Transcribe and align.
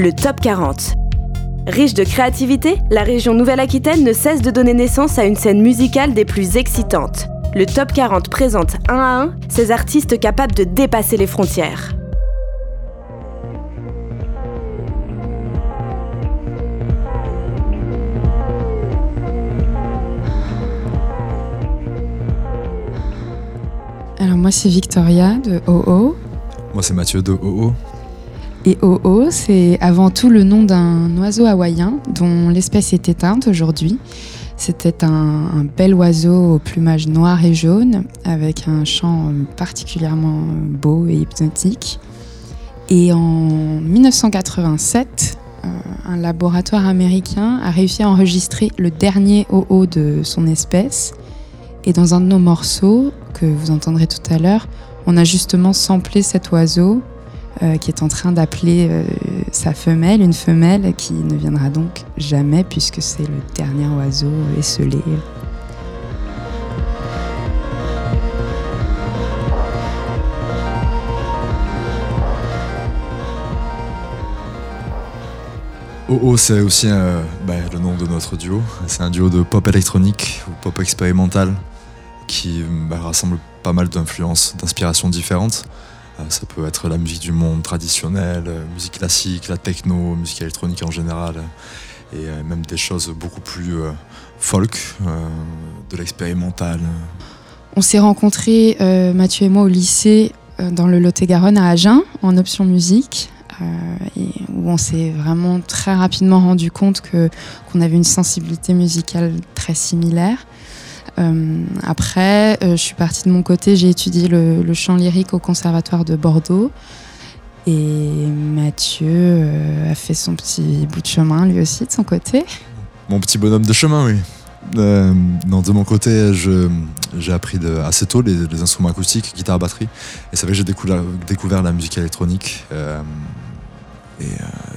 le 0.00 0.14
Top 0.14 0.40
40. 0.40 0.94
Riche 1.66 1.92
de 1.92 2.04
créativité, 2.04 2.78
la 2.90 3.02
région 3.02 3.34
Nouvelle-Aquitaine 3.34 4.02
ne 4.02 4.14
cesse 4.14 4.40
de 4.40 4.50
donner 4.50 4.72
naissance 4.72 5.18
à 5.18 5.26
une 5.26 5.36
scène 5.36 5.60
musicale 5.60 6.14
des 6.14 6.24
plus 6.24 6.56
excitantes. 6.56 7.28
Le 7.54 7.66
Top 7.66 7.92
40 7.92 8.30
présente 8.30 8.76
un 8.88 8.96
à 8.96 9.22
un 9.22 9.34
ces 9.50 9.70
artistes 9.70 10.18
capables 10.18 10.54
de 10.54 10.64
dépasser 10.64 11.18
les 11.18 11.26
frontières. 11.26 11.94
Alors 24.18 24.38
moi 24.38 24.50
c'est 24.50 24.70
Victoria 24.70 25.34
de 25.34 25.60
OO. 25.66 26.16
Moi 26.72 26.82
c'est 26.82 26.94
Mathieu 26.94 27.20
de 27.20 27.32
OO. 27.32 27.74
Et 28.70 28.78
OO, 28.82 29.30
c'est 29.30 29.78
avant 29.80 30.10
tout 30.10 30.28
le 30.28 30.44
nom 30.44 30.62
d'un 30.62 31.16
oiseau 31.18 31.44
hawaïen 31.44 31.94
dont 32.14 32.50
l'espèce 32.50 32.92
est 32.92 33.08
éteinte 33.08 33.48
aujourd'hui. 33.48 33.98
C'était 34.56 35.02
un, 35.02 35.66
bel 35.76 35.92
oiseau 35.92 36.54
au 36.54 36.58
plumage 36.60 37.08
noir 37.08 37.44
et 37.44 37.52
jaune 37.52 38.04
avec 38.24 38.68
un 38.68 38.84
chant 38.84 39.32
particulièrement 39.56 40.44
beau 40.68 41.08
et 41.08 41.14
hypnotique. 41.14 41.98
Et 42.90 43.12
en 43.12 43.80
1987, 43.80 45.36
euh, 45.64 45.68
un 46.04 46.16
laboratoire 46.16 46.86
américain 46.86 47.58
a 47.64 47.72
réussi 47.72 48.04
à 48.04 48.08
enregistrer 48.08 48.70
le 48.78 48.92
dernier 48.92 49.48
OO 49.50 49.86
de 49.86 50.20
son 50.22 50.46
espèce. 50.46 51.14
Et 51.82 51.92
dans 51.92 52.14
un 52.14 52.20
de 52.20 52.26
nos 52.26 52.38
morceaux, 52.38 53.10
que 53.34 53.46
vous 53.46 53.72
entendrez 53.72 54.06
tout 54.06 54.32
à 54.32 54.38
l'heure, 54.38 54.68
on 55.08 55.16
a 55.16 55.24
justement 55.24 55.72
samplé 55.72 56.22
cet 56.22 56.52
oiseau 56.52 57.02
euh, 57.62 57.76
qui 57.76 57.90
est 57.90 58.02
en 58.02 58.08
train 58.08 58.32
d'appeler 58.32 58.88
euh, 58.90 59.04
sa 59.52 59.74
femelle, 59.74 60.22
une 60.22 60.32
femelle 60.32 60.94
qui 60.94 61.12
ne 61.12 61.34
viendra 61.34 61.68
donc 61.68 62.04
jamais 62.16 62.64
puisque 62.64 63.02
c'est 63.02 63.28
le 63.28 63.34
dernier 63.54 63.86
oiseau 63.86 64.32
esselé. 64.58 64.96
OO, 76.08 76.14
oh, 76.14 76.20
oh, 76.22 76.36
c'est 76.38 76.60
aussi 76.60 76.86
euh, 76.88 77.22
bah, 77.46 77.56
le 77.70 77.78
nom 77.78 77.94
de 77.94 78.06
notre 78.06 78.38
duo. 78.38 78.62
C'est 78.86 79.02
un 79.02 79.10
duo 79.10 79.28
de 79.28 79.42
pop 79.42 79.68
électronique 79.68 80.42
ou 80.48 80.52
pop 80.62 80.78
expérimental 80.80 81.52
qui 82.26 82.64
bah, 82.88 82.98
rassemble 82.98 83.38
pas 83.62 83.74
mal 83.74 83.90
d'influences, 83.90 84.56
d'inspirations 84.56 85.10
différentes. 85.10 85.66
Euh, 86.20 86.24
ça 86.28 86.42
peut 86.46 86.66
être 86.66 86.88
la 86.88 86.98
musique 86.98 87.20
du 87.20 87.32
monde 87.32 87.62
traditionnelle, 87.62 88.44
euh, 88.46 88.64
musique 88.74 88.92
classique, 88.92 89.48
la 89.48 89.56
techno, 89.56 90.16
musique 90.16 90.40
électronique 90.42 90.82
en 90.82 90.90
général, 90.90 91.36
et 92.12 92.26
euh, 92.26 92.42
même 92.42 92.64
des 92.66 92.76
choses 92.76 93.08
beaucoup 93.08 93.40
plus 93.40 93.78
folk, 94.38 94.96
de 95.90 95.96
l'expérimental. 95.96 96.80
On 97.76 97.82
s'est 97.82 97.98
rencontrés, 97.98 98.76
Mathieu 99.14 99.46
et 99.46 99.48
moi, 99.50 99.64
au 99.64 99.68
lycée 99.68 100.32
dans 100.58 100.86
le 100.86 100.98
Lot-et-Garonne 100.98 101.58
à 101.58 101.68
Agen, 101.68 102.02
en 102.22 102.36
option 102.38 102.64
musique. 102.64 103.30
où 103.60 104.70
on 104.70 104.78
s'est 104.78 105.10
vraiment 105.10 105.60
très 105.60 105.94
rapidement 105.94 106.40
rendu 106.40 106.70
compte 106.70 107.02
qu'on 107.02 107.80
avait 107.82 107.96
une 107.96 108.04
sensibilité 108.04 108.72
musicale 108.72 109.34
très 109.54 109.74
similaire. 109.74 110.46
Euh, 111.18 111.64
après, 111.82 112.58
euh, 112.62 112.72
je 112.72 112.82
suis 112.82 112.94
partie 112.94 113.24
de 113.24 113.30
mon 113.30 113.42
côté, 113.42 113.76
j'ai 113.76 113.88
étudié 113.88 114.28
le, 114.28 114.74
chant 114.74 114.96
lyrique 114.96 115.34
au 115.34 115.38
Conservatoire 115.38 116.04
de 116.04 116.16
Bordeaux. 116.16 116.70
Et 117.66 118.26
Mathieu 118.26 119.08
euh, 119.10 119.92
a 119.92 119.94
fait 119.94 120.14
son 120.14 120.34
petit 120.34 120.86
bout 120.90 121.02
de 121.02 121.06
chemin 121.06 121.46
lui 121.46 121.60
aussi 121.60 121.84
de 121.84 121.92
son 121.92 122.04
côté. 122.04 122.44
Mon 123.08 123.20
petit 123.20 123.36
bonhomme 123.38 123.66
de 123.66 123.72
chemin, 123.72 124.06
oui. 124.06 124.16
non, 124.74 125.60
de 125.60 125.72
mon 125.72 125.84
côté, 125.84 126.32
j'ai 126.32 127.32
appris 127.32 127.58
assez 127.84 128.06
tôt 128.06 128.22
les, 128.22 128.62
instruments 128.62 128.88
acoustiques, 128.88 129.34
guitare, 129.34 129.58
batterie. 129.58 129.88
Et 130.32 130.36
c'est 130.36 130.42
vrai 130.42 130.52
que 130.52 130.58
j'ai 130.58 130.64
découvert, 130.64 131.02
découvert, 131.26 131.62
la 131.62 131.72
musique 131.72 131.98
électronique 131.98 132.64
et, 134.20 134.24